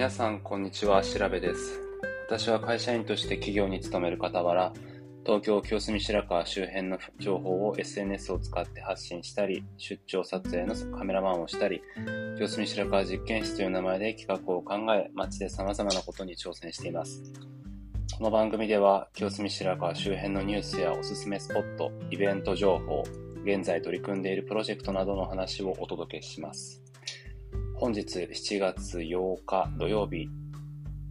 [0.00, 1.02] 皆さん、こんにちは。
[1.02, 1.78] 調べです。
[2.26, 4.72] 私は会社員として企業に勤める傍ら、
[5.26, 11.82] 東京清澄白河周辺の情報を SNS を使って発信したり、出張撮影のカメラマンをしたり、
[12.38, 17.22] 清澄白河実験室という名前で企画を考え、街で様々なことに挑戦しています。
[18.16, 23.04] この番組では、清澄白河周辺のニュースやおすすめスポット、イベント情報、
[23.44, 26.82] 現在取り組んでいるプロジェクトなどの話をお届けします。
[27.80, 30.28] 本日7月8日土曜日、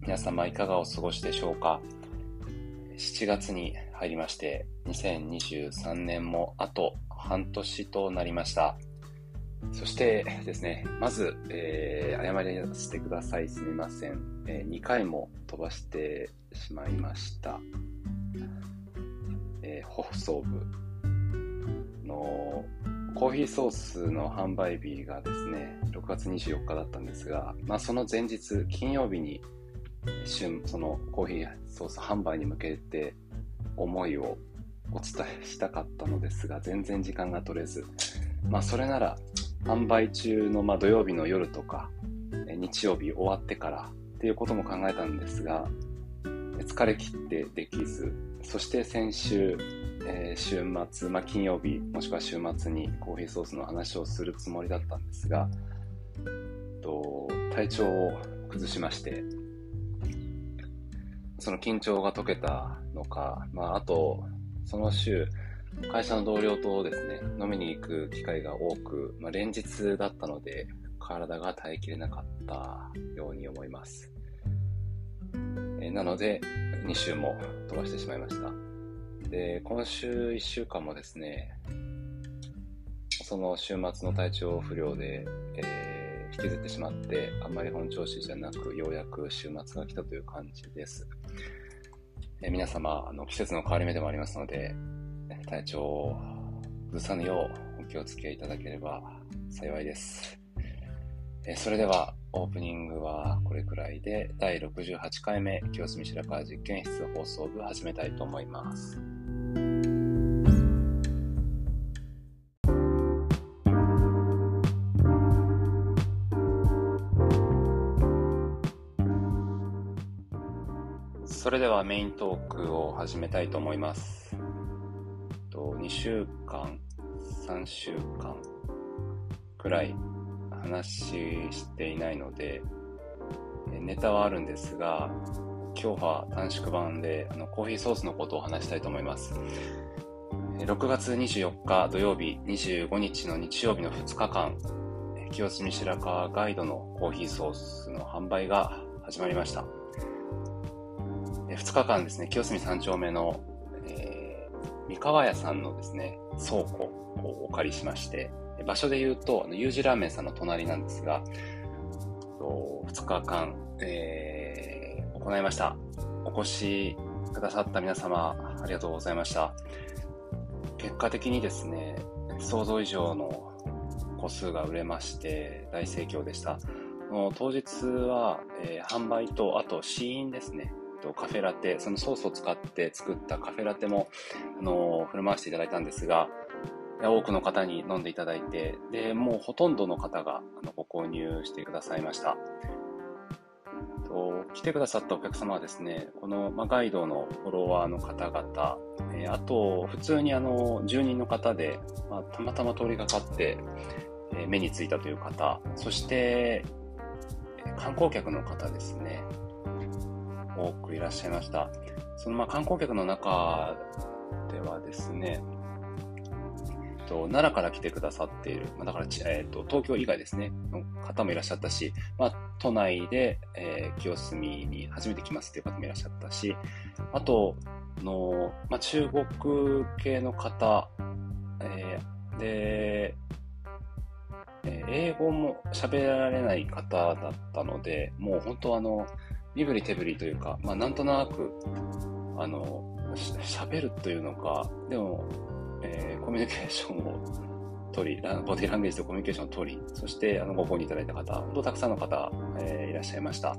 [0.03, 1.81] 皆様いかがお過ごしでしょうか
[2.95, 8.77] ?7 月に入りまして、2023年もあと半年となりました。
[9.71, 13.49] そしてですね、まず、えー、謝りさせてください。
[13.49, 17.59] すみません、えー、2回も飛ばしてしまいました。
[19.63, 20.67] えー、放送部
[22.05, 22.63] の
[23.15, 29.41] コーヒーソースの販売日がですね、6月24日だったんですが、まあ、その前日、金曜日に
[30.25, 33.15] 旬、そのコーヒーソース販売に向けて
[33.75, 34.37] 思いを
[34.91, 37.85] お伝えしたかったのですが、全然時間が取れず、
[38.49, 39.17] まあ、それなら、
[39.65, 41.89] 販売中のま土曜日の夜とか、
[42.47, 45.67] 日曜日終わってからっていうことも考えたんですが、
[46.23, 49.57] 疲れ切ってできず、そして先週、
[50.05, 55.49] えー、週末、まあ、金曜日もしくは週末にコーヒーソースの話をするつもりだったんですが、
[56.81, 58.11] と体調を
[58.49, 59.23] 崩しまして、
[61.39, 64.23] その緊張が解けたのか、まあ、あと、
[64.65, 65.27] その週、
[65.91, 70.67] 会社の同僚とですね、飲みに行く機会が多く、まあ、連日だったので、
[70.99, 74.11] 体が耐えきれなかったように思います。
[75.81, 76.41] えー、なので、
[76.85, 77.35] 2週も
[77.67, 78.68] 飛ばしてしまいました。
[79.29, 81.51] で、今週1週間もですね、
[83.23, 85.25] その週末の体調不良で、
[85.55, 91.07] えー、引きずってしまって、あんまり本調子じゃなく、ようやく週末が来たという感じです。
[92.41, 94.73] えー、皆様あの、季節の変わり目でもありますので、
[95.47, 96.15] 体調を
[96.87, 97.49] 崩さぬよ
[97.79, 99.01] うお気をつけいただければ
[99.49, 100.39] 幸いです。
[101.45, 108.99] えー、それでは、オープニングはこれくらいで、第68回目、清澄白河実験室放送部始めたいと思います。
[121.49, 124.37] それではメイントークを始めたいと思います。
[125.49, 126.79] と2週間、
[127.47, 128.35] 3週間
[129.57, 129.95] くらい
[130.51, 130.87] 話
[131.51, 132.61] していないので、
[133.71, 135.09] ネタはあるんですが、
[135.73, 139.33] 今日は短縮版であのコーヒーソースのことを話したいと思います。
[140.59, 144.55] 6月24日土曜日、25日の日曜日の2日間、
[145.31, 149.78] 清澄白河ガイドのコーヒーソースの販売が始まりました。
[151.55, 153.39] 2日間ですね、清澄3丁目の、
[153.85, 156.83] えー、三河屋さんのですね、倉庫
[157.23, 158.31] をお借りしまして、
[158.65, 161.23] 場所で言うと、ゆうじラーメンさんの隣なんですが、
[162.39, 165.75] 2日間、えー、行いました。
[166.25, 166.97] お越し
[167.33, 169.53] くださった皆様、ありがとうございました。
[170.77, 171.95] 結果的にですね、
[172.39, 173.53] 想像以上の
[174.19, 176.59] 個数が売れまして、大盛況でした。
[177.35, 180.73] 当日は、えー、販売と、あと試飲ですね。
[181.01, 184.09] とカフェラテ、そのソースを使って作ったカフェラテも、
[184.59, 186.27] あの振る舞わせていただいたんですが、
[187.01, 192.37] 多くの方に飲んでいただいて、で、もうほとんどの方があのご購入してくださいました。
[194.09, 198.77] と来てくださったお客様はですね、この、まガイドのフォロワーの方々、
[199.13, 201.79] え、あと、普通にあの、住人の方で、
[202.09, 203.57] まあ、たまたま通りがかって、
[204.33, 206.65] えー、目についたという方、そして、
[207.77, 209.23] 観光客の方ですね。
[210.59, 211.69] 多くいらっしゃいました。
[212.17, 213.77] そのまあ観光客の中
[214.51, 215.41] ではですね、
[216.99, 226.55] えっと、奈良から来てくださっている、まあ、だから、えーと、東京以外ですね、の方もいらっしゃったし、まあ、都内で、えー、清澄に初めて来ますっていう方もいらっしゃったし、
[227.13, 227.55] あと
[228.03, 229.25] の、まあ、中国
[230.01, 230.89] 系の方、
[231.61, 233.15] えー、で、
[234.65, 239.07] え英語も喋られない方だったので、もう本当あの、
[239.59, 241.51] 身振り手振りというか、まあ、なんとなく、
[242.37, 242.83] あの、
[243.15, 245.25] 喋るというのか、でも、
[245.83, 253.55] えー、コミュニケーションを取り、ボディランゲージとコミュニケーションを取り、そしてあのご購入いただいた方、本当たくさんの方、えー、いらっしゃいました。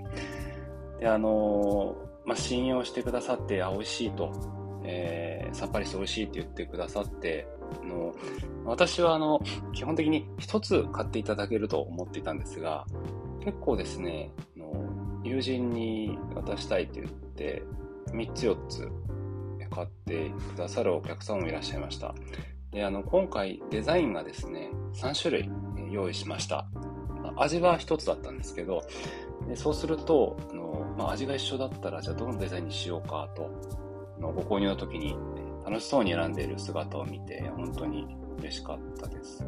[0.98, 4.32] で、あのー、まあ、信用してくださって、あ、美味しいと、
[4.84, 7.46] えー、さっぱりして美味しいって言ってくださって、
[7.82, 8.14] あの
[8.64, 9.40] 私はあの
[9.72, 12.84] 基本的に一つ買っていただけると思っていたんですが、
[13.44, 14.32] 結構ですね、
[15.22, 17.62] 友人に渡したいと言って、
[18.12, 18.88] 3つ4つ
[19.70, 22.14] 買ってくださるお客さんもいらっしゃいました。
[22.72, 25.50] で、あの、今回デザインがですね、3種類
[25.90, 26.66] 用意しました。
[27.36, 28.82] 味は1つだったんですけど、
[29.48, 33.50] でそうすると、あのまあ、味が一緒だったら、じゃあどのデザインにしようかと、
[34.20, 35.16] のご購入の時に
[35.64, 38.06] 楽しそうに選んでいる姿を見て、本当に
[38.38, 39.44] 嬉しかったです。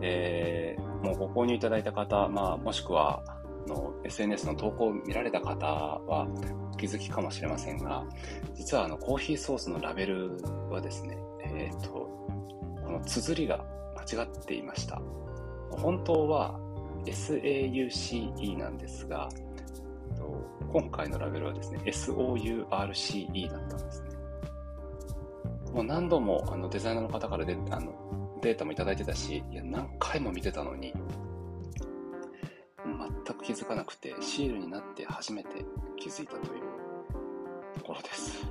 [0.00, 3.22] で、もうご購入いただいた方、まあ、もしくは、
[3.68, 6.26] の SNS の投稿を見られた方は
[6.72, 8.04] お気づきかもしれませんが、
[8.54, 10.36] 実はあのコーヒーソースのラベル
[10.70, 13.64] はですね、えっ、ー、と、この綴りが
[13.96, 15.00] 間違っていました。
[15.70, 16.58] 本当は
[17.04, 19.28] SAUCE なんですが、
[20.72, 24.08] 今回のラベルはですね、SOURCE だったんですね。
[25.72, 27.92] もう何度もあのデザイナーの方からであの
[28.40, 30.92] データもいただいてたし、いや何回も見てたのに、
[33.48, 35.64] 気づかなくて、シールになって初めて
[35.96, 36.62] 気づいたという
[37.78, 38.46] ところです。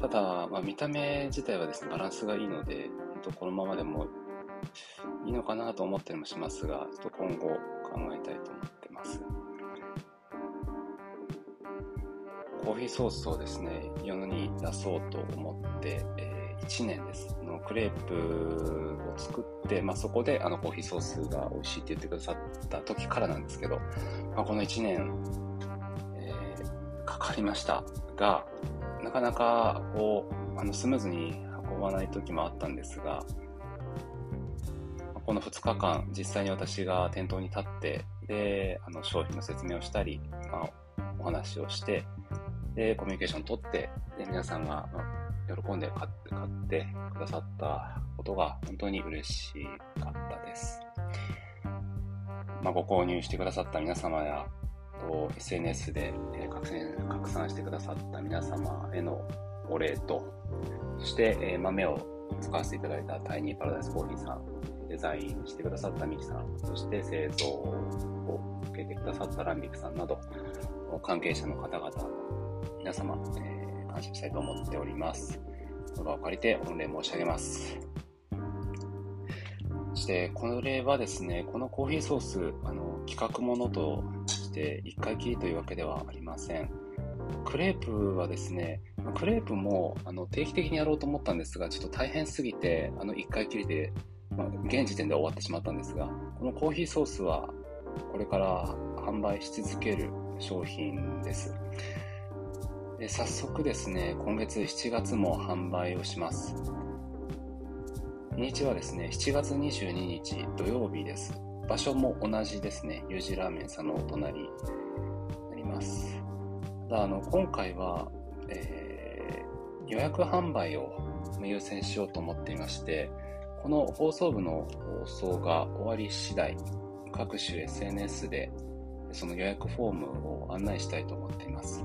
[0.00, 4.06] ただ、まあ、見た目自体はですね、バランスがいいので、本当このままでも
[5.26, 7.58] いいのかなと思ったりもしますが、ちょっと今後考
[8.14, 9.20] えたいと思ってます。
[12.64, 16.37] コーヒーソースをですね、世に出そうと思って、えー、
[16.68, 17.34] 1年です。
[17.42, 23.78] のクレープを作って、まあ、そこであのコーヒーソースが美味しいって言ってくださった時からなんですけど、
[24.36, 25.10] まあ、この1年、
[26.16, 27.82] えー、かかりました
[28.16, 28.44] が、
[29.02, 31.42] なかなかこう、あのスムーズに
[31.72, 33.24] 運ばない時もあったんですが、
[35.24, 40.20] この2日間、実際に私が店頭に立って、で、あの商品の説明をしたり、
[40.50, 40.70] まあ、
[41.18, 42.04] お話をして、
[42.74, 45.17] で、コミュニケーションを取って、で、皆さんが、まあ、
[45.54, 49.52] 喜んで買って買ってくださったことが本当に嬉し
[50.00, 50.80] かったです。
[52.62, 54.46] まあ、ご購入してくださった皆様や、
[55.00, 56.12] と SNS で、
[56.50, 59.20] 拡散拡散してくださった皆様への
[59.70, 60.24] お礼と、
[60.98, 61.98] そして、え豆を
[62.40, 70.18] 使わせていただいたタイニーパラダイスコーヒーさん、デザインしてくださったミキさん、そして製造を受けてくださったランビクさんなど、
[71.02, 71.90] 関係者の方々、
[72.78, 73.57] 皆様、え、
[73.88, 75.40] 感謝したいと思っております。
[75.96, 77.78] この場を借りて御礼申し上げます。
[79.94, 86.70] そして、この例はですね、このコーヒーソース、あの、企画ものとして1回きりというわけではありません。
[87.44, 88.80] クレープはですね、
[89.16, 93.92] クレープもあの定期的にやろうと思ったんですが、ちょっと大変すぎて、あの1回きりで
[94.38, 96.06] まあ、現時点で終わってしまったんですが、
[96.38, 97.48] このコーヒーソースは
[98.12, 101.54] これから販売し続ける商品です。
[102.98, 106.52] で早速ですね、今月7月も販売をします。
[108.34, 111.32] 日にちはですね、7月22日土曜日です。
[111.68, 114.48] 場所も同じですね、ユージラーメンさんのお隣に
[115.50, 116.20] なります。
[116.88, 118.10] ただ、あの、今回は、
[118.48, 120.92] えー、予約販売を
[121.40, 123.08] 優先しようと思っていまして、
[123.62, 124.66] この放送部の
[125.04, 126.56] 放送が終わり次第、
[127.12, 128.50] 各種 SNS で
[129.12, 130.06] その予約フォーム
[130.46, 131.84] を案内したいと思っています。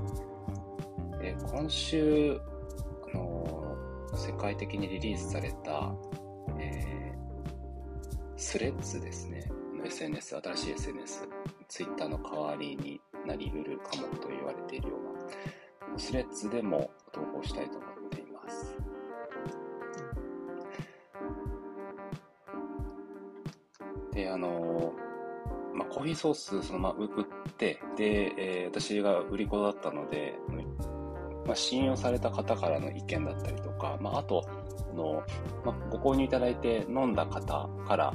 [1.24, 2.38] で今週、
[3.14, 3.78] あの
[4.14, 5.90] 世界的にリリースされた、
[6.58, 9.50] えー、スレッズですね。
[9.82, 11.26] SNS、新しい SNS、
[11.66, 18.76] Twitter の代わりになり得るかもと言われているような、スレッズでも投稿したいと思っています。
[24.12, 24.92] で、あの
[25.74, 27.24] まあ、コーヒーソースそのまま売っ
[27.56, 30.38] て、で、えー、私が売り子だったので、
[31.46, 34.44] まあ、信用された方からの意見だったりとか、まあ、あと、
[34.92, 35.22] あの、
[35.64, 38.14] まあ、ご購入いただいて飲んだ方から、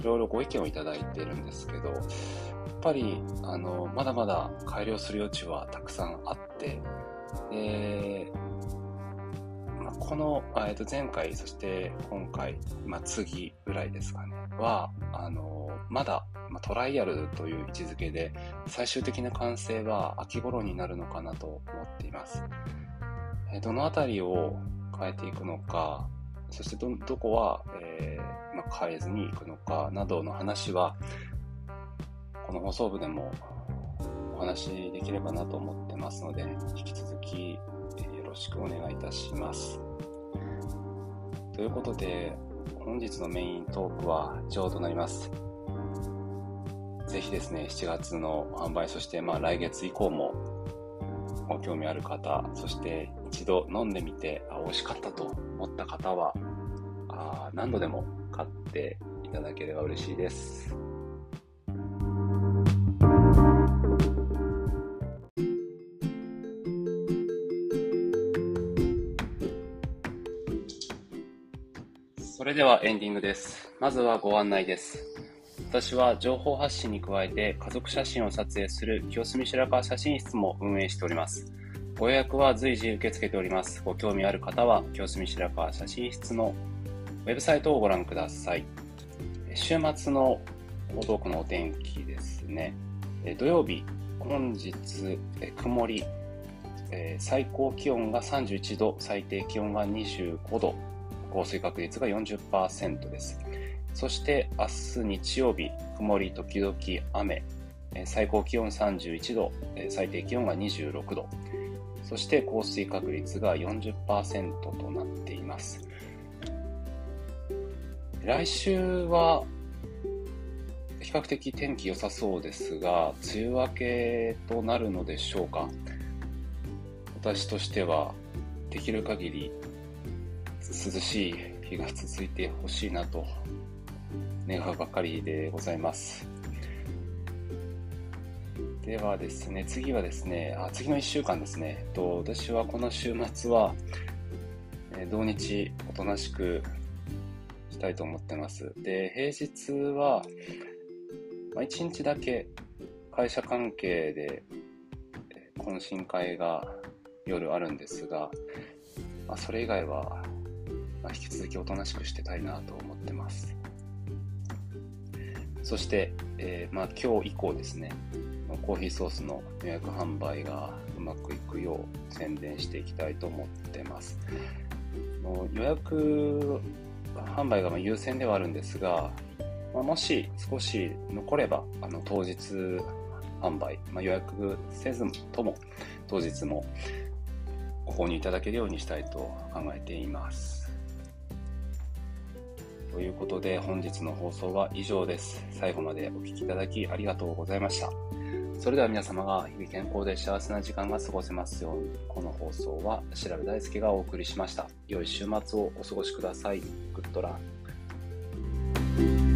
[0.00, 2.00] いろいろご意見をいただいてるんですけど、やっ
[2.80, 6.80] ぱり、あの、まだまだ改良する余地はたくさんあって、
[7.50, 8.30] で、
[9.98, 18.32] この、えっと、前回、そして今回、まあ、次ぐらいですかね、は、あの、まだ、まあ、トライアルという位置づけで、
[18.66, 22.42] 最終的な完成は秋頃になるのかなと思っています。
[23.52, 24.56] えどのあたりを
[24.98, 26.08] 変えていくのか、
[26.50, 30.96] そしてど、どこは、えー、まあ、変えずにいくのかなどの話は、
[32.46, 33.30] この放送部でも
[34.34, 36.42] お話しできればなと思ってますので、
[36.76, 37.60] 引き続きよ
[38.24, 39.80] ろしくお願いいたします。
[41.54, 42.36] ということで、
[42.78, 45.47] 本日のメイントークは以上となります。
[47.08, 50.34] ぜひですね、7月の販売、そしてまあ来月以降も
[51.48, 56.34] ご興味ある方、そして一度飲んでみて、あ、美味しかったと思った方は、
[57.08, 60.76] あ何度でも買っていただければ嬉しいです。
[72.36, 73.72] それではエンディングです。
[73.80, 75.07] まずはご案内です。
[75.70, 81.52] 私は情報発信に加えて家族写真を撮影する清澄白河写真室も運営しております。
[81.98, 83.82] ご予約は随時受け付けております。
[83.84, 86.54] ご興味ある方は清澄白河写真室の
[87.26, 88.64] ウェブサイトをご覧ください。
[89.54, 90.40] 週末の
[90.94, 92.72] 報道区のお天気ですね。
[93.36, 93.84] 土曜日、
[94.20, 94.72] 本日、
[95.54, 96.02] 曇り、
[97.18, 100.74] 最高気温が31度、最低気温が25度、
[101.30, 103.38] 降水確率が40%です。
[103.94, 106.76] そして明日日曜日、曇り時々
[107.12, 107.42] 雨、
[107.94, 111.26] え最高気温31度、え最低気温が26度、
[112.04, 115.86] そして降水確率が40%となっています。
[118.24, 119.44] 来週は
[121.00, 125.68] 比較的天気良さそうですが、梅雨明けとなるのでしょうか。
[127.20, 128.14] 私としては
[128.70, 129.50] できる限り
[130.60, 131.34] 涼しい
[131.68, 133.26] 日が続いてほしいなと
[134.48, 136.26] 願うばかりでございます。
[138.82, 143.74] ではですね、次はですね、あ次の1週間ですね、と私はこの週末は、
[144.92, 146.62] えー土日おとなしく
[147.70, 148.72] したいと思ってます。
[148.78, 150.22] で、平日は、
[151.54, 152.46] まあ、1日だけ
[153.12, 154.42] 会社関係で
[155.58, 156.66] 懇親会が
[157.26, 158.30] 夜あるんですが、
[159.26, 160.24] まあ、それ以外は、
[161.02, 163.57] まあ、引き続きおとなしくしてたいなと思ってます。
[165.62, 167.90] そして、えーまあ、今日以降ですね、
[168.62, 174.18] コーヒーソースの予約販売がうまくいくよう宣伝していきたいと思ってます。
[175.52, 176.60] 予約
[177.14, 179.10] 販売が優先ではあるんですが、
[179.74, 182.36] まあ、もし少し残れば、あの当日
[183.40, 185.54] 販売、まあ、予約せずとも
[186.06, 186.64] 当日も
[187.84, 189.18] ご購入いただけるようにしたいと
[189.52, 190.67] 考えています。
[192.92, 195.44] ということで本日の放送は以上です。
[195.50, 197.90] 最後までお聴きいただきありがとうございました。
[198.58, 204.68] それでは皆様が日々健康で幸せな時間が過ごせますように、この放送は調べ大輔がお送りしました。
[204.88, 206.60] 良い週末をお過ごしください。
[206.60, 206.66] グ
[207.00, 209.27] ッドラン。